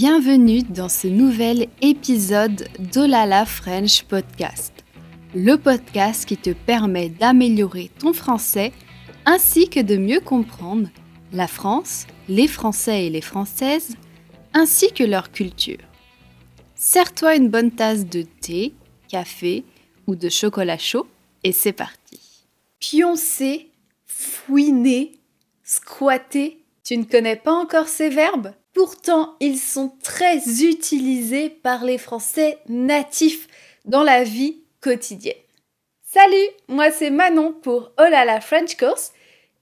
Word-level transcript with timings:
Bienvenue 0.00 0.62
dans 0.62 0.88
ce 0.88 1.08
nouvel 1.08 1.66
épisode 1.82 2.68
d'Olala 2.78 3.44
French 3.44 4.04
Podcast, 4.04 4.72
le 5.34 5.56
podcast 5.56 6.24
qui 6.24 6.36
te 6.36 6.50
permet 6.50 7.08
d'améliorer 7.08 7.90
ton 7.98 8.12
français 8.12 8.72
ainsi 9.26 9.68
que 9.68 9.80
de 9.80 9.96
mieux 9.96 10.20
comprendre 10.20 10.88
la 11.32 11.48
France, 11.48 12.06
les 12.28 12.46
Français 12.46 13.06
et 13.06 13.10
les 13.10 13.20
Françaises, 13.20 13.96
ainsi 14.54 14.92
que 14.92 15.02
leur 15.02 15.32
culture. 15.32 15.82
Sers-toi 16.76 17.34
une 17.34 17.48
bonne 17.48 17.72
tasse 17.72 18.06
de 18.06 18.22
thé, 18.22 18.74
café 19.08 19.64
ou 20.06 20.14
de 20.14 20.28
chocolat 20.28 20.78
chaud 20.78 21.08
et 21.42 21.50
c'est 21.50 21.72
parti. 21.72 22.20
Pioncer, 22.78 23.68
fouiner, 24.06 25.10
squatter, 25.64 26.62
tu 26.84 26.96
ne 26.96 27.02
connais 27.02 27.34
pas 27.34 27.52
encore 27.52 27.88
ces 27.88 28.10
verbes? 28.10 28.52
Pourtant, 28.78 29.34
ils 29.40 29.58
sont 29.58 29.92
très 30.04 30.38
utilisés 30.62 31.50
par 31.50 31.84
les 31.84 31.98
Français 31.98 32.58
natifs 32.68 33.48
dans 33.86 34.04
la 34.04 34.22
vie 34.22 34.62
quotidienne. 34.80 35.34
Salut, 36.04 36.46
moi 36.68 36.92
c'est 36.92 37.10
Manon 37.10 37.52
pour 37.52 37.90
Olala 37.98 38.40
French 38.40 38.76
Course 38.76 39.10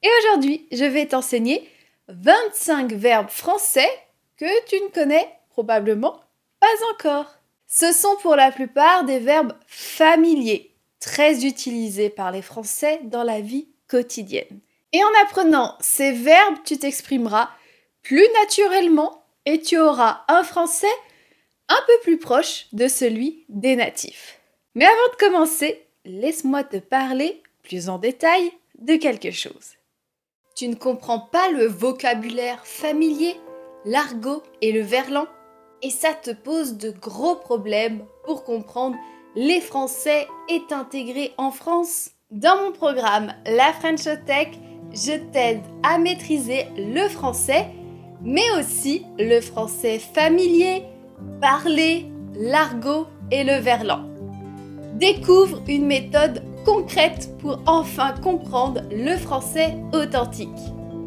et 0.02 0.08
aujourd'hui 0.18 0.68
je 0.70 0.84
vais 0.84 1.06
t'enseigner 1.06 1.66
25 2.08 2.92
verbes 2.92 3.30
français 3.30 3.88
que 4.36 4.66
tu 4.66 4.76
ne 4.82 4.88
connais 4.88 5.26
probablement 5.48 6.20
pas 6.60 6.66
encore. 6.92 7.38
Ce 7.66 7.92
sont 7.92 8.16
pour 8.20 8.36
la 8.36 8.52
plupart 8.52 9.04
des 9.04 9.18
verbes 9.18 9.54
familiers, 9.66 10.74
très 11.00 11.46
utilisés 11.46 12.10
par 12.10 12.32
les 12.32 12.42
Français 12.42 13.00
dans 13.04 13.24
la 13.24 13.40
vie 13.40 13.66
quotidienne. 13.88 14.60
Et 14.92 15.02
en 15.02 15.22
apprenant 15.24 15.74
ces 15.80 16.12
verbes, 16.12 16.58
tu 16.66 16.78
t'exprimeras 16.78 17.48
plus 18.06 18.28
naturellement 18.40 19.24
et 19.46 19.60
tu 19.60 19.76
auras 19.78 20.20
un 20.28 20.44
français 20.44 20.86
un 21.68 21.78
peu 21.88 21.92
plus 22.04 22.18
proche 22.18 22.68
de 22.72 22.86
celui 22.86 23.44
des 23.48 23.74
natifs. 23.74 24.38
Mais 24.76 24.84
avant 24.84 25.12
de 25.12 25.16
commencer, 25.16 25.84
laisse-moi 26.04 26.62
te 26.62 26.76
parler 26.76 27.42
plus 27.64 27.88
en 27.88 27.98
détail 27.98 28.52
de 28.78 28.94
quelque 28.94 29.32
chose. 29.32 29.74
Tu 30.54 30.68
ne 30.68 30.76
comprends 30.76 31.18
pas 31.18 31.50
le 31.50 31.66
vocabulaire 31.66 32.64
familier, 32.64 33.34
l'argot 33.84 34.44
et 34.62 34.70
le 34.70 34.82
verlan? 34.82 35.26
Et 35.82 35.90
ça 35.90 36.14
te 36.14 36.30
pose 36.30 36.76
de 36.76 36.92
gros 36.92 37.34
problèmes 37.34 38.04
pour 38.24 38.44
comprendre 38.44 38.96
les 39.34 39.60
Français 39.60 40.28
est 40.48 40.70
intégré 40.70 41.34
en 41.38 41.50
France. 41.50 42.10
Dans 42.30 42.56
mon 42.56 42.70
programme 42.70 43.34
La 43.46 43.72
French 43.72 44.04
Tech, 44.26 44.48
je 44.92 45.16
t'aide 45.32 45.62
à 45.82 45.98
maîtriser 45.98 46.66
le 46.76 47.08
français 47.08 47.66
mais 48.22 48.50
aussi 48.58 49.04
le 49.18 49.40
français 49.40 49.98
familier, 49.98 50.82
parler, 51.40 52.06
l'argot 52.34 53.06
et 53.30 53.44
le 53.44 53.60
verlan. 53.60 54.00
Découvre 54.94 55.62
une 55.68 55.86
méthode 55.86 56.42
concrète 56.64 57.30
pour 57.38 57.60
enfin 57.66 58.12
comprendre 58.22 58.82
le 58.90 59.16
français 59.16 59.76
authentique. 59.92 60.48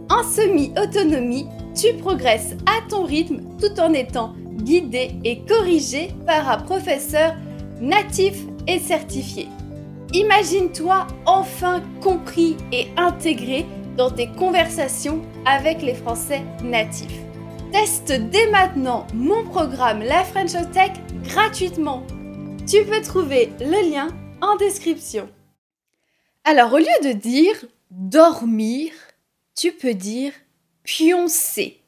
En 0.10 0.24
semi-autonomie, 0.24 1.48
tu 1.76 1.94
progresses 1.96 2.56
à 2.66 2.88
ton 2.90 3.04
rythme 3.04 3.42
tout 3.60 3.80
en 3.80 3.94
étant 3.94 4.34
guidé 4.64 5.12
et 5.24 5.40
corrigé 5.42 6.12
par 6.26 6.50
un 6.50 6.58
professeur 6.58 7.36
natif 7.82 8.36
et 8.68 8.80
certifié. 8.80 9.48
Imagine-toi 10.14 11.06
enfin 11.26 11.82
compris 12.02 12.58
et 12.72 12.88
intégré 12.98 13.66
dans 14.00 14.10
tes 14.10 14.30
conversations 14.30 15.22
avec 15.46 15.82
les 15.82 15.94
Français 15.94 16.42
natifs. 16.64 17.20
Teste 17.74 18.14
dès 18.14 18.50
maintenant 18.50 19.06
mon 19.14 19.44
programme 19.44 20.00
La 20.00 20.24
French 20.24 20.54
Tech 20.72 20.92
gratuitement. 21.24 22.08
Tu 22.66 22.86
peux 22.86 23.02
trouver 23.02 23.50
le 23.60 23.92
lien 23.92 24.08
en 24.42 24.56
description. 24.56 25.30
Alors 26.46 26.72
au 26.72 26.78
lieu 26.78 26.86
de 27.04 27.12
dire 27.12 27.66
dormir, 27.92 28.94
tu 29.54 29.74
peux 29.74 29.94
dire 29.94 30.31
pioncer. 30.86 31.81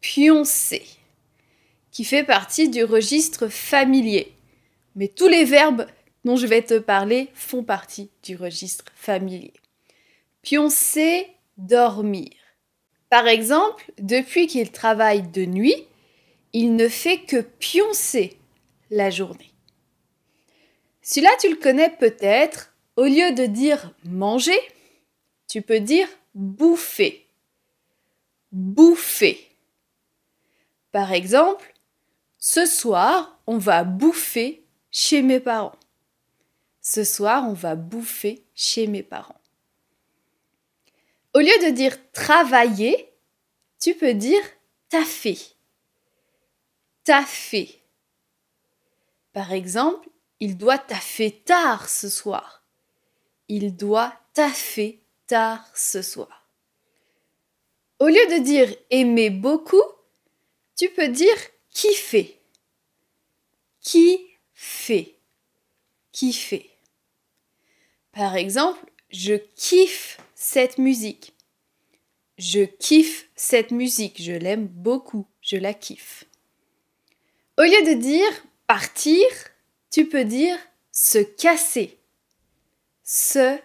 Pioncer, 0.00 0.86
qui 1.90 2.04
fait 2.04 2.24
partie 2.24 2.70
du 2.70 2.82
registre 2.82 3.48
familier. 3.48 4.32
Mais 4.96 5.08
tous 5.08 5.28
les 5.28 5.44
verbes 5.44 5.86
dont 6.24 6.36
je 6.36 6.46
vais 6.46 6.62
te 6.62 6.78
parler 6.78 7.28
font 7.34 7.62
partie 7.62 8.08
du 8.22 8.36
registre 8.36 8.86
familier. 8.96 9.52
Pioncer, 10.44 11.26
dormir. 11.56 12.30
Par 13.08 13.26
exemple, 13.26 13.90
depuis 13.98 14.46
qu'il 14.46 14.70
travaille 14.70 15.22
de 15.22 15.46
nuit, 15.46 15.86
il 16.52 16.76
ne 16.76 16.86
fait 16.86 17.20
que 17.20 17.40
pioncer 17.40 18.36
la 18.90 19.08
journée. 19.08 19.52
Celui-là, 21.00 21.30
tu 21.40 21.48
le 21.48 21.56
connais 21.56 21.88
peut-être. 21.88 22.74
Au 22.96 23.04
lieu 23.04 23.32
de 23.32 23.46
dire 23.46 23.94
manger, 24.04 24.58
tu 25.48 25.62
peux 25.62 25.80
dire 25.80 26.08
bouffer. 26.34 27.26
Bouffer. 28.52 29.50
Par 30.92 31.12
exemple, 31.12 31.74
ce 32.36 32.66
soir, 32.66 33.40
on 33.46 33.56
va 33.56 33.82
bouffer 33.82 34.62
chez 34.90 35.22
mes 35.22 35.40
parents. 35.40 35.78
Ce 36.82 37.02
soir, 37.02 37.48
on 37.48 37.54
va 37.54 37.76
bouffer 37.76 38.44
chez 38.54 38.86
mes 38.86 39.02
parents. 39.02 39.40
Au 41.34 41.40
lieu 41.40 41.66
de 41.66 41.70
dire 41.70 41.96
travailler, 42.12 43.12
tu 43.80 43.94
peux 43.94 44.14
dire 44.14 44.42
taffer. 44.88 45.36
Taffer. 47.02 47.82
Par 49.32 49.52
exemple, 49.52 50.08
il 50.38 50.56
doit 50.56 50.78
taffer 50.78 51.32
tard 51.32 51.88
ce 51.88 52.08
soir. 52.08 52.64
Il 53.48 53.76
doit 53.76 54.14
taffer 54.32 55.02
tard 55.26 55.68
ce 55.74 56.02
soir. 56.02 56.48
Au 57.98 58.06
lieu 58.06 58.14
de 58.14 58.42
dire 58.42 58.72
aimer 58.90 59.30
beaucoup, 59.30 59.82
tu 60.76 60.88
peux 60.90 61.08
dire 61.08 61.36
kiffer. 61.70 62.40
Qui 63.80 64.24
fait 64.54 65.18
Par 68.12 68.36
exemple, 68.36 68.84
je 69.14 69.34
kiffe 69.34 70.18
cette 70.34 70.78
musique. 70.78 71.34
Je 72.36 72.64
kiffe 72.64 73.28
cette 73.36 73.70
musique, 73.70 74.20
je 74.20 74.32
l'aime 74.32 74.66
beaucoup, 74.66 75.26
je 75.40 75.56
la 75.56 75.72
kiffe. 75.72 76.24
Au 77.56 77.62
lieu 77.62 77.94
de 77.94 78.00
dire 78.00 78.44
partir, 78.66 79.24
tu 79.90 80.08
peux 80.08 80.24
dire 80.24 80.58
se 80.90 81.18
casser. 81.18 81.96
Se 83.04 83.56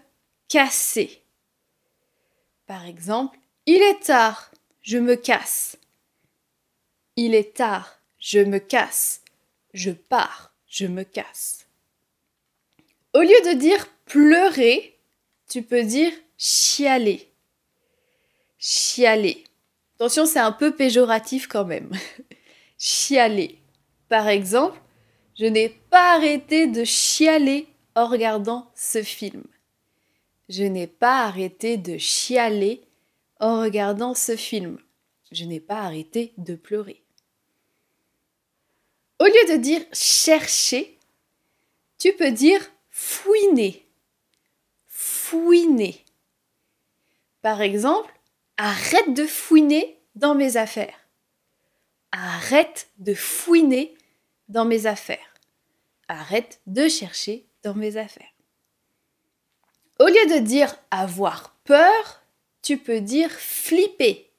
casser. 0.48 1.24
Par 2.68 2.86
exemple, 2.86 3.40
il 3.66 3.82
est 3.82 4.04
tard, 4.04 4.52
je 4.82 5.00
me 5.00 5.16
casse. 5.16 5.78
Il 7.16 7.34
est 7.34 7.56
tard, 7.56 8.00
je 8.20 8.40
me 8.40 8.60
casse. 8.60 9.24
Je 9.74 9.92
pars, 9.92 10.54
je 10.68 10.86
me 10.86 11.04
casse. 11.04 11.66
Au 13.16 13.22
lieu 13.22 13.42
de 13.46 13.58
dire 13.58 13.88
pleurer, 14.06 14.99
tu 15.50 15.64
peux 15.64 15.84
dire 15.84 16.14
chialer. 16.38 17.28
Chialer. 18.58 19.44
Attention, 19.96 20.26
c'est 20.26 20.40
un 20.40 20.52
peu 20.52 20.76
péjoratif 20.76 21.48
quand 21.48 21.66
même. 21.66 21.92
chialer. 22.78 23.60
Par 24.08 24.28
exemple, 24.28 24.80
je 25.38 25.46
n'ai 25.46 25.70
pas 25.70 26.16
arrêté 26.16 26.68
de 26.68 26.84
chialer 26.84 27.68
en 27.96 28.08
regardant 28.08 28.72
ce 28.76 29.04
film. 29.04 29.44
Je 30.48 30.64
n'ai 30.64 30.88
pas 30.88 31.26
arrêté 31.26 31.78
de 31.78 31.98
chialer 31.98 32.82
en 33.40 33.62
regardant 33.62 34.14
ce 34.14 34.36
film. 34.36 34.78
Je 35.32 35.46
n'ai 35.46 35.60
pas 35.60 35.82
arrêté 35.82 36.34
de 36.38 36.56
pleurer. 36.56 37.04
Au 39.20 39.26
lieu 39.26 39.54
de 39.54 39.58
dire 39.58 39.82
chercher, 39.92 40.98
tu 41.98 42.14
peux 42.14 42.32
dire 42.32 42.62
fouiner. 42.90 43.89
Fouiner. 45.30 46.04
Par 47.44 47.62
exemple, 47.62 48.12
arrête 48.58 49.14
de 49.14 49.28
fouiner 49.28 50.02
dans 50.16 50.34
mes 50.34 50.58
affaires. 50.58 51.08
Arrête 52.12 52.90
de 52.98 53.14
fouiner 53.14 53.96
dans 54.48 54.66
mes 54.66 54.88
affaires. 54.88 55.36
Arrête 56.08 56.62
de 56.66 56.88
chercher 56.88 57.46
dans 57.62 57.76
mes 57.76 57.98
affaires. 57.98 58.34
Au 60.00 60.08
lieu 60.08 60.34
de 60.34 60.40
dire 60.40 60.76
avoir 60.90 61.54
peur, 61.64 62.24
tu 62.64 62.80
peux 62.80 63.00
dire 63.00 63.30
flipper. 63.30 64.32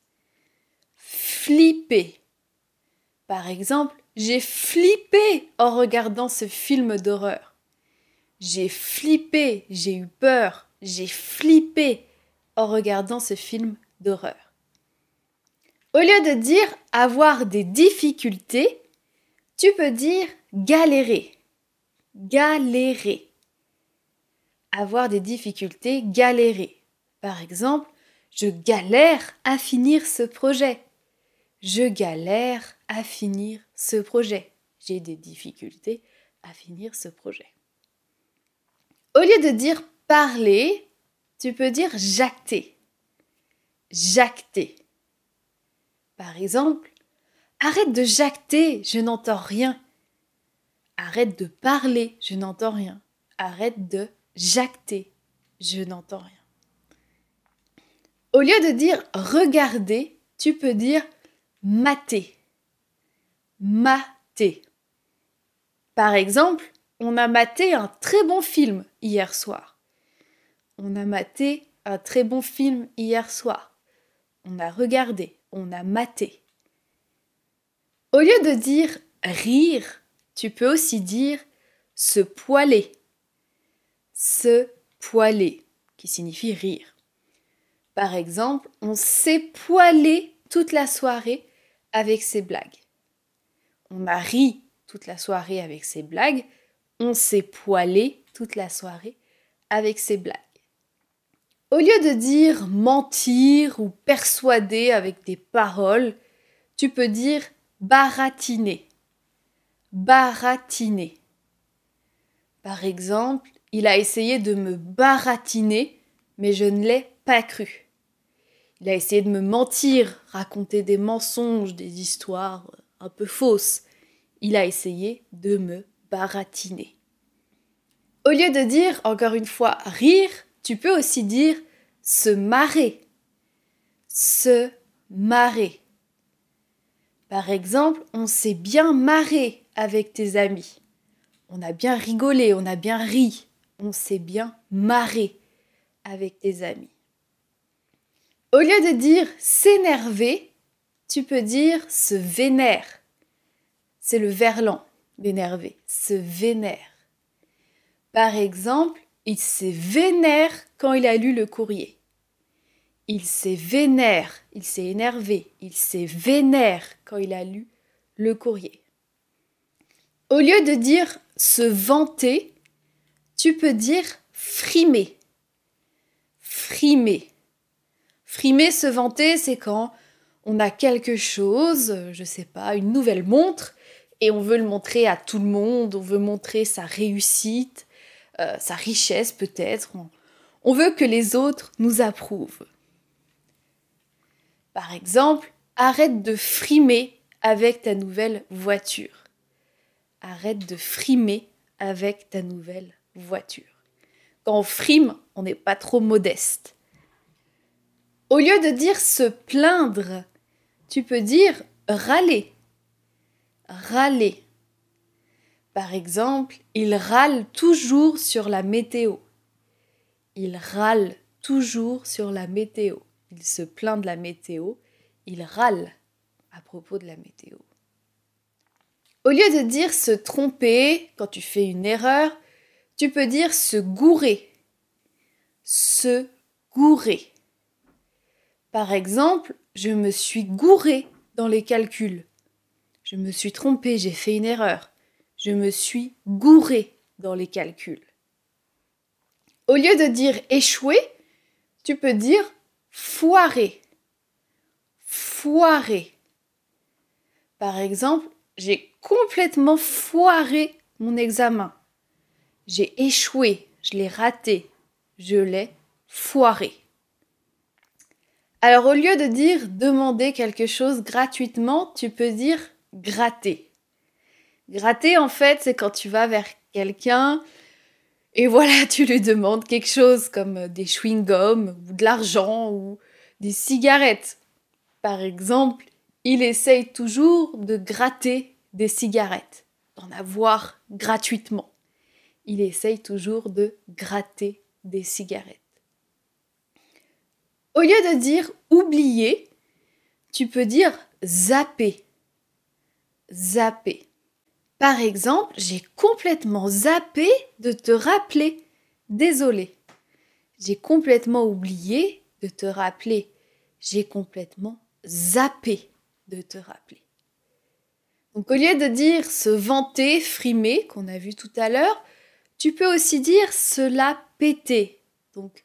Flipper. 0.96 2.20
Par 3.28 3.46
exemple, 3.46 3.94
j'ai 4.16 4.40
flippé 4.40 5.52
en 5.56 5.76
regardant 5.76 6.28
ce 6.28 6.48
film 6.48 6.96
d'horreur. 6.96 7.54
J'ai 8.40 8.68
flippé, 8.68 9.66
j'ai 9.70 9.94
eu 9.94 10.08
peur, 10.08 10.66
j'ai 10.82 11.06
flippé 11.06 12.06
en 12.56 12.66
regardant 12.66 13.20
ce 13.20 13.34
film 13.34 13.76
d'horreur. 14.00 14.36
Au 15.92 15.98
lieu 15.98 16.34
de 16.34 16.40
dire 16.40 16.74
avoir 16.92 17.46
des 17.46 17.64
difficultés, 17.64 18.80
tu 19.56 19.72
peux 19.76 19.90
dire 19.90 20.26
galérer. 20.54 21.36
Galérer. 22.14 23.28
Avoir 24.72 25.08
des 25.08 25.20
difficultés, 25.20 26.02
galérer. 26.04 26.80
Par 27.20 27.42
exemple, 27.42 27.90
je 28.30 28.46
galère 28.46 29.34
à 29.44 29.58
finir 29.58 30.06
ce 30.06 30.22
projet. 30.22 30.80
Je 31.60 31.88
galère 31.88 32.76
à 32.88 33.02
finir 33.02 33.60
ce 33.74 33.96
projet. 33.96 34.52
J'ai 34.78 35.00
des 35.00 35.16
difficultés 35.16 36.02
à 36.42 36.52
finir 36.54 36.94
ce 36.94 37.08
projet. 37.08 37.48
Au 39.14 39.20
lieu 39.20 39.42
de 39.42 39.50
dire 39.50 39.82
parler, 40.10 40.90
tu 41.38 41.52
peux 41.52 41.70
dire 41.70 41.92
jacter. 41.94 42.76
Jacter. 43.92 44.74
Par 46.16 46.36
exemple, 46.36 46.90
arrête 47.60 47.92
de 47.92 48.02
jacter, 48.02 48.82
je 48.82 48.98
n'entends 48.98 49.36
rien. 49.36 49.80
Arrête 50.96 51.38
de 51.38 51.46
parler, 51.46 52.18
je 52.20 52.34
n'entends 52.34 52.72
rien. 52.72 53.00
Arrête 53.38 53.86
de 53.86 54.08
jacter, 54.34 55.12
je 55.60 55.84
n'entends 55.84 56.18
rien. 56.18 56.42
Au 58.32 58.40
lieu 58.40 58.60
de 58.68 58.72
dire 58.72 59.00
regarder, 59.14 60.18
tu 60.38 60.58
peux 60.58 60.74
dire 60.74 61.06
mater. 61.62 62.36
Mater. 63.60 64.62
Par 65.94 66.14
exemple, 66.14 66.72
on 66.98 67.16
a 67.16 67.28
maté 67.28 67.74
un 67.74 67.86
très 68.00 68.24
bon 68.24 68.40
film 68.40 68.84
hier 69.02 69.32
soir. 69.32 69.79
On 70.82 70.96
a 70.96 71.04
maté 71.04 71.64
un 71.84 71.98
très 71.98 72.24
bon 72.24 72.40
film 72.40 72.88
hier 72.96 73.30
soir. 73.30 73.76
On 74.46 74.58
a 74.58 74.70
regardé, 74.70 75.36
on 75.52 75.72
a 75.72 75.82
maté. 75.82 76.42
Au 78.12 78.20
lieu 78.20 78.40
de 78.44 78.54
dire 78.54 78.96
rire, 79.22 80.00
tu 80.34 80.48
peux 80.48 80.72
aussi 80.72 81.02
dire 81.02 81.38
se 81.94 82.20
poiler. 82.20 82.92
Se 84.14 84.70
poiler, 85.00 85.66
qui 85.98 86.08
signifie 86.08 86.54
rire. 86.54 86.96
Par 87.94 88.14
exemple, 88.14 88.70
on 88.80 88.94
s'est 88.94 89.50
poilé 89.66 90.34
toute 90.48 90.72
la 90.72 90.86
soirée 90.86 91.46
avec 91.92 92.22
ses 92.22 92.40
blagues. 92.40 92.80
On 93.90 94.06
a 94.06 94.16
ri 94.16 94.64
toute 94.86 95.06
la 95.06 95.18
soirée 95.18 95.60
avec 95.60 95.84
ses 95.84 96.02
blagues. 96.02 96.46
On 97.00 97.12
s'est 97.12 97.42
poilé 97.42 98.24
toute 98.32 98.56
la 98.56 98.70
soirée 98.70 99.18
avec 99.68 99.98
ses 99.98 100.16
blagues. 100.16 100.38
Au 101.70 101.76
lieu 101.76 102.00
de 102.02 102.14
dire 102.14 102.66
mentir 102.66 103.78
ou 103.78 103.90
persuader 103.90 104.90
avec 104.90 105.24
des 105.24 105.36
paroles, 105.36 106.16
tu 106.76 106.88
peux 106.88 107.06
dire 107.06 107.42
baratiner. 107.80 108.88
Baratiner. 109.92 111.18
Par 112.62 112.84
exemple, 112.84 113.50
il 113.70 113.86
a 113.86 113.96
essayé 113.96 114.40
de 114.40 114.54
me 114.54 114.74
baratiner, 114.76 116.00
mais 116.38 116.52
je 116.52 116.64
ne 116.64 116.84
l'ai 116.84 117.06
pas 117.24 117.42
cru. 117.42 117.86
Il 118.80 118.88
a 118.88 118.94
essayé 118.94 119.22
de 119.22 119.30
me 119.30 119.40
mentir, 119.40 120.20
raconter 120.26 120.82
des 120.82 120.98
mensonges, 120.98 121.76
des 121.76 122.00
histoires 122.00 122.68
un 122.98 123.10
peu 123.10 123.26
fausses. 123.26 123.82
Il 124.40 124.56
a 124.56 124.64
essayé 124.64 125.22
de 125.32 125.56
me 125.56 125.84
baratiner. 126.10 126.96
Au 128.26 128.30
lieu 128.30 128.50
de 128.50 128.64
dire, 128.64 129.00
encore 129.04 129.34
une 129.34 129.46
fois, 129.46 129.78
rire, 129.84 130.30
tu 130.62 130.76
peux 130.76 130.96
aussi 130.98 131.24
dire 131.24 131.56
se 132.02 132.30
marrer. 132.30 133.00
Se 134.08 134.70
marrer. 135.10 135.80
Par 137.28 137.50
exemple, 137.50 138.02
on 138.12 138.26
s'est 138.26 138.54
bien 138.54 138.92
marré 138.92 139.64
avec 139.76 140.12
tes 140.12 140.36
amis. 140.36 140.80
On 141.48 141.62
a 141.62 141.72
bien 141.72 141.96
rigolé, 141.96 142.54
on 142.54 142.66
a 142.66 142.76
bien 142.76 142.98
ri. 142.98 143.46
On 143.78 143.92
s'est 143.92 144.18
bien 144.18 144.56
marré 144.70 145.38
avec 146.04 146.38
tes 146.38 146.62
amis. 146.62 146.90
Au 148.52 148.58
lieu 148.58 148.92
de 148.92 148.96
dire 148.96 149.28
s'énerver, 149.38 150.50
tu 151.08 151.22
peux 151.22 151.42
dire 151.42 151.80
se 151.88 152.14
vénère. 152.14 152.86
C'est 154.00 154.18
le 154.18 154.28
verlan 154.28 154.84
d'énerver, 155.18 155.76
se 155.86 156.14
vénère. 156.14 156.78
Par 158.12 158.34
exemple, 158.34 159.00
il 159.26 159.38
s'est 159.38 159.74
vénère 159.74 160.52
quand 160.78 160.92
il 160.92 161.06
a 161.06 161.16
lu 161.16 161.34
le 161.34 161.46
courrier. 161.46 161.98
Il 163.08 163.24
s'est 163.24 163.56
vénère, 163.56 164.32
il 164.52 164.62
s'est 164.62 164.86
énervé, 164.86 165.52
il 165.60 165.72
s'est 165.72 166.06
vénère 166.06 166.84
quand 167.04 167.16
il 167.16 167.32
a 167.32 167.44
lu 167.44 167.66
le 168.16 168.34
courrier. 168.34 168.82
Au 170.30 170.38
lieu 170.38 170.64
de 170.64 170.74
dire 170.74 171.18
se 171.36 171.62
vanter, 171.62 172.52
tu 173.36 173.56
peux 173.56 173.74
dire 173.74 174.04
frimer. 174.32 175.16
Frimer. 176.38 177.28
Frimer, 178.24 178.70
se 178.70 178.86
vanter, 178.86 179.36
c'est 179.36 179.56
quand 179.56 179.92
on 180.44 180.60
a 180.60 180.70
quelque 180.70 181.16
chose, 181.16 181.96
je 182.12 182.24
sais 182.24 182.44
pas, 182.44 182.76
une 182.76 182.92
nouvelle 182.92 183.24
montre, 183.24 183.74
et 184.20 184.30
on 184.30 184.40
veut 184.40 184.56
le 184.56 184.64
montrer 184.64 185.06
à 185.06 185.16
tout 185.16 185.38
le 185.38 185.46
monde, 185.46 185.94
on 185.94 186.00
veut 186.00 186.18
montrer 186.18 186.64
sa 186.64 186.84
réussite, 186.84 187.86
euh, 188.40 188.56
sa 188.58 188.74
richesse 188.74 189.32
peut-être. 189.32 189.92
On, 190.64 190.72
veut 190.72 190.92
que 190.92 191.04
les 191.04 191.36
autres 191.36 191.72
nous 191.78 192.00
approuvent. 192.00 192.66
Par 194.72 194.94
exemple, 194.94 195.52
arrête 195.76 196.22
de 196.22 196.36
frimer 196.36 197.20
avec 197.42 197.82
ta 197.82 197.94
nouvelle 197.94 198.44
voiture. 198.50 199.24
Arrête 200.22 200.66
de 200.66 200.76
frimer 200.76 201.48
avec 201.78 202.30
ta 202.30 202.40
nouvelle 202.40 202.94
voiture. 203.14 203.64
Quand 204.44 204.58
on 204.58 204.62
frime, 204.62 205.16
on 205.34 205.42
n'est 205.42 205.54
pas 205.54 205.76
trop 205.76 206.00
modeste. 206.00 206.76
Au 208.30 208.38
lieu 208.38 208.58
de 208.60 208.70
dire 208.70 208.98
se 208.98 209.24
plaindre, 209.24 210.24
tu 210.88 211.02
peux 211.02 211.20
dire 211.20 211.62
râler. 211.88 212.52
Râler. 213.68 214.42
Par 215.72 215.94
exemple, 215.94 216.56
il 216.74 216.94
râle 216.94 217.46
toujours 217.52 218.18
sur 218.18 218.48
la 218.48 218.62
météo. 218.62 219.16
Il 220.34 220.56
râle 220.56 221.14
toujours 221.42 222.06
sur 222.06 222.32
la 222.32 222.46
météo. 222.46 222.96
Il 223.30 223.42
se 223.42 223.62
plaint 223.62 224.00
de 224.00 224.06
la 224.06 224.16
météo. 224.16 224.74
Il 225.26 225.42
râle 225.42 225.92
à 226.50 226.60
propos 226.60 226.98
de 226.98 227.06
la 227.06 227.16
météo. 227.16 227.56
Au 229.24 229.30
lieu 229.30 229.62
de 229.62 229.68
dire 229.68 229.92
se 229.92 230.10
tromper 230.10 231.10
quand 231.16 231.26
tu 231.26 231.42
fais 231.42 231.66
une 231.66 231.84
erreur, 231.84 232.36
tu 232.96 233.10
peux 233.10 233.26
dire 233.26 233.54
se 233.54 233.76
gourer. 233.76 234.50
Se 235.62 236.26
gourer. 236.72 237.32
Par 238.72 238.92
exemple, 238.92 239.54
je 239.74 239.90
me 239.90 240.10
suis 240.10 240.44
gouré 240.44 241.06
dans 241.34 241.48
les 241.48 241.62
calculs. 241.62 242.24
Je 243.02 243.16
me 243.16 243.30
suis 243.30 243.52
trompé, 243.52 243.98
j'ai 243.98 244.10
fait 244.10 244.36
une 244.36 244.44
erreur. 244.44 244.90
Je 245.42 245.52
me 245.52 245.70
suis 245.70 246.14
gouré 246.26 246.98
dans 247.18 247.34
les 247.34 247.46
calculs. 247.46 248.04
Au 249.68 249.74
lieu 249.74 249.96
de 249.96 250.06
dire 250.06 250.38
échouer, 250.50 250.98
tu 251.82 251.96
peux 251.96 252.12
dire 252.12 252.44
foirer. 252.90 253.80
Foirer. 255.06 256.12
Par 257.58 257.78
exemple, 257.78 258.26
j'ai 258.58 258.92
complètement 259.00 259.78
foiré 259.78 260.78
mon 260.98 261.16
examen. 261.16 261.72
J'ai 262.66 263.02
échoué, 263.02 263.66
je 263.82 263.96
l'ai 263.96 264.08
raté, 264.08 264.70
je 265.18 265.36
l'ai 265.36 265.70
foiré. 266.06 266.74
Alors 268.60 268.84
au 268.84 268.92
lieu 268.92 269.16
de 269.16 269.26
dire 269.26 269.68
demander 269.68 270.34
quelque 270.34 270.66
chose 270.66 271.02
gratuitement, 271.02 271.94
tu 271.96 272.10
peux 272.10 272.30
dire 272.30 272.60
gratter. 272.92 273.69
Gratter 274.70 275.18
en 275.18 275.28
fait, 275.28 275.58
c'est 275.62 275.74
quand 275.74 275.90
tu 275.90 276.08
vas 276.08 276.26
vers 276.26 276.46
quelqu'un 276.72 277.42
et 278.34 278.46
voilà, 278.46 278.86
tu 278.88 279.04
lui 279.04 279.20
demandes 279.20 279.64
quelque 279.64 279.88
chose 279.88 280.28
comme 280.28 280.68
des 280.68 280.84
chewing-gums 280.84 281.74
ou 281.88 281.92
de 281.92 282.04
l'argent 282.04 282.70
ou 282.70 282.98
des 283.40 283.52
cigarettes. 283.52 284.38
Par 285.02 285.20
exemple, 285.20 285.86
il 286.24 286.42
essaye 286.42 286.92
toujours 286.92 287.56
de 287.56 287.76
gratter 287.76 288.56
des 288.72 288.88
cigarettes, 288.88 289.64
d'en 289.96 290.10
avoir 290.12 290.80
gratuitement. 290.90 291.72
Il 292.44 292.60
essaye 292.60 293.00
toujours 293.00 293.48
de 293.50 293.74
gratter 293.88 294.62
des 294.84 295.02
cigarettes. 295.02 295.56
Au 297.74 297.80
lieu 297.80 297.88
de 297.88 298.18
dire 298.18 298.50
oublier, 298.70 299.48
tu 300.32 300.46
peux 300.46 300.66
dire 300.66 300.92
zapper. 301.24 302.04
Zapper. 303.32 304.09
Par 304.80 304.98
exemple, 304.98 305.52
j'ai 305.58 305.82
complètement 305.94 306.66
zappé 306.66 307.28
de 307.58 307.70
te 307.70 307.92
rappeler. 307.92 308.64
Désolé. 309.10 309.76
J'ai 310.58 310.74
complètement 310.74 311.44
oublié 311.44 312.22
de 312.40 312.48
te 312.48 312.64
rappeler. 312.64 313.30
J'ai 313.78 314.04
complètement 314.04 314.80
zapper 315.04 315.90
de 316.28 316.40
te 316.40 316.56
rappeler. 316.56 317.02
Donc 318.34 318.50
au 318.50 318.54
lieu 318.54 318.74
de 318.78 318.86
dire 318.86 319.30
se 319.30 319.50
vanter, 319.50 320.18
frimer, 320.18 320.86
qu'on 320.86 321.08
a 321.08 321.18
vu 321.18 321.34
tout 321.34 321.52
à 321.56 321.68
l'heure, 321.68 322.02
tu 322.56 322.72
peux 322.72 322.94
aussi 322.94 323.20
dire 323.20 323.52
cela 323.52 324.18
péter. 324.38 325.02
Donc 325.34 325.62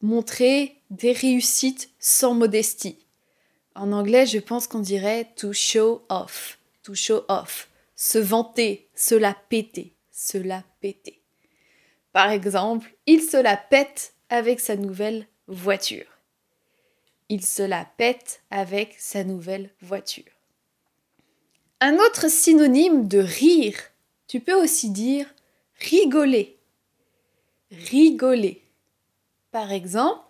montrer 0.00 0.80
des 0.88 1.12
réussites 1.12 1.90
sans 1.98 2.32
modestie. 2.32 2.96
En 3.74 3.92
anglais, 3.92 4.24
je 4.24 4.38
pense 4.38 4.66
qu'on 4.66 4.80
dirait 4.80 5.30
to 5.36 5.52
show 5.52 6.06
off, 6.08 6.58
to 6.82 6.94
show 6.94 7.24
off, 7.28 7.68
se 7.96 8.18
vanter, 8.18 8.88
se 8.94 9.14
la 9.14 9.34
péter, 9.48 9.94
se 10.10 10.38
la 10.38 10.64
péter. 10.80 11.20
Par 12.12 12.30
exemple, 12.30 12.94
il 13.06 13.22
se 13.22 13.36
la 13.36 13.56
pète 13.56 14.14
avec 14.28 14.60
sa 14.60 14.76
nouvelle 14.76 15.26
voiture. 15.46 16.06
Il 17.28 17.44
se 17.44 17.62
la 17.62 17.84
pète 17.84 18.42
avec 18.50 18.94
sa 18.98 19.24
nouvelle 19.24 19.70
voiture. 19.80 20.24
Un 21.80 21.96
autre 21.98 22.30
synonyme 22.30 23.08
de 23.08 23.18
rire, 23.18 23.76
tu 24.26 24.40
peux 24.40 24.54
aussi 24.54 24.90
dire 24.90 25.26
rigoler. 25.80 26.58
Rigoler. 27.70 28.62
Par 29.50 29.72
exemple, 29.72 30.22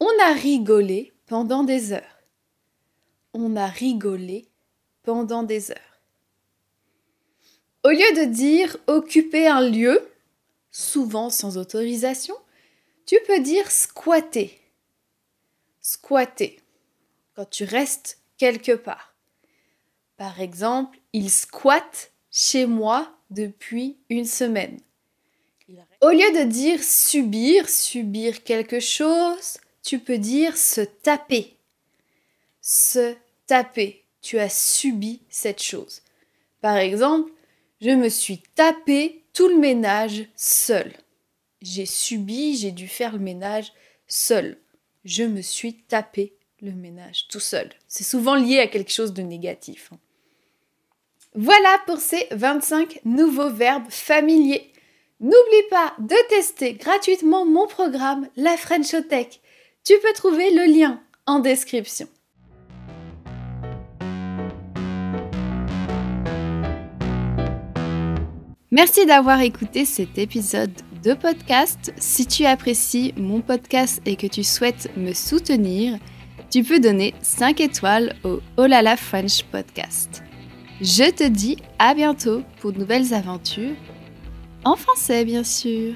on 0.00 0.10
a 0.22 0.32
rigolé 0.32 1.12
pendant 1.26 1.64
des 1.64 1.92
heures. 1.92 2.22
On 3.32 3.56
a 3.56 3.66
rigolé 3.66 4.46
pendant 5.02 5.42
des 5.42 5.70
heures. 5.70 5.93
Au 7.84 7.90
lieu 7.90 8.12
de 8.16 8.24
dire 8.24 8.78
occuper 8.86 9.46
un 9.46 9.60
lieu, 9.60 10.10
souvent 10.70 11.28
sans 11.28 11.58
autorisation, 11.58 12.34
tu 13.04 13.16
peux 13.26 13.40
dire 13.40 13.70
squatter. 13.70 14.58
Squatter. 15.82 16.60
Quand 17.36 17.44
tu 17.44 17.64
restes 17.64 18.18
quelque 18.38 18.72
part. 18.72 19.14
Par 20.16 20.40
exemple, 20.40 20.98
il 21.12 21.30
squatte 21.30 22.12
chez 22.30 22.64
moi 22.64 23.14
depuis 23.28 23.98
une 24.08 24.24
semaine. 24.24 24.80
Au 26.00 26.10
lieu 26.10 26.32
de 26.32 26.44
dire 26.44 26.82
subir, 26.82 27.68
subir 27.68 28.44
quelque 28.44 28.80
chose, 28.80 29.58
tu 29.82 29.98
peux 29.98 30.18
dire 30.18 30.56
se 30.56 30.80
taper. 30.80 31.56
Se 32.62 33.14
taper. 33.46 34.04
Tu 34.22 34.38
as 34.38 34.48
subi 34.48 35.20
cette 35.28 35.62
chose. 35.62 36.00
Par 36.62 36.76
exemple, 36.76 37.30
je 37.80 37.90
me 37.90 38.08
suis 38.08 38.38
tapé 38.54 39.24
tout 39.32 39.48
le 39.48 39.58
ménage 39.58 40.26
seul. 40.36 40.92
J'ai 41.60 41.86
subi, 41.86 42.56
j'ai 42.56 42.72
dû 42.72 42.88
faire 42.88 43.12
le 43.12 43.18
ménage 43.18 43.72
seul. 44.06 44.58
Je 45.04 45.24
me 45.24 45.42
suis 45.42 45.74
tapé 45.74 46.34
le 46.60 46.72
ménage 46.72 47.28
tout 47.28 47.40
seul. 47.40 47.70
C'est 47.88 48.04
souvent 48.04 48.34
lié 48.34 48.58
à 48.58 48.66
quelque 48.66 48.92
chose 48.92 49.12
de 49.12 49.22
négatif. 49.22 49.90
Hein. 49.92 49.98
Voilà 51.34 51.78
pour 51.86 51.98
ces 51.98 52.28
25 52.30 53.00
nouveaux 53.04 53.50
verbes 53.50 53.90
familiers. 53.90 54.72
N'oublie 55.20 55.68
pas 55.70 55.94
de 55.98 56.16
tester 56.28 56.74
gratuitement 56.74 57.44
mon 57.44 57.66
programme 57.66 58.28
La 58.36 58.56
French 58.56 58.94
Tech. 59.08 59.40
Tu 59.84 59.94
peux 59.98 60.12
trouver 60.14 60.50
le 60.52 60.64
lien 60.72 61.02
en 61.26 61.40
description. 61.40 62.08
Merci 68.74 69.06
d'avoir 69.06 69.40
écouté 69.40 69.84
cet 69.84 70.18
épisode 70.18 70.72
de 71.04 71.14
podcast. 71.14 71.94
Si 71.96 72.26
tu 72.26 72.44
apprécies 72.44 73.14
mon 73.16 73.40
podcast 73.40 74.02
et 74.04 74.16
que 74.16 74.26
tu 74.26 74.42
souhaites 74.42 74.90
me 74.96 75.12
soutenir, 75.12 75.96
tu 76.50 76.64
peux 76.64 76.80
donner 76.80 77.14
5 77.22 77.60
étoiles 77.60 78.16
au 78.24 78.40
Olala 78.56 78.96
French 78.96 79.44
Podcast. 79.44 80.24
Je 80.80 81.08
te 81.08 81.22
dis 81.22 81.56
à 81.78 81.94
bientôt 81.94 82.42
pour 82.58 82.72
de 82.72 82.80
nouvelles 82.80 83.14
aventures, 83.14 83.76
en 84.64 84.74
français 84.74 85.24
bien 85.24 85.44
sûr. 85.44 85.94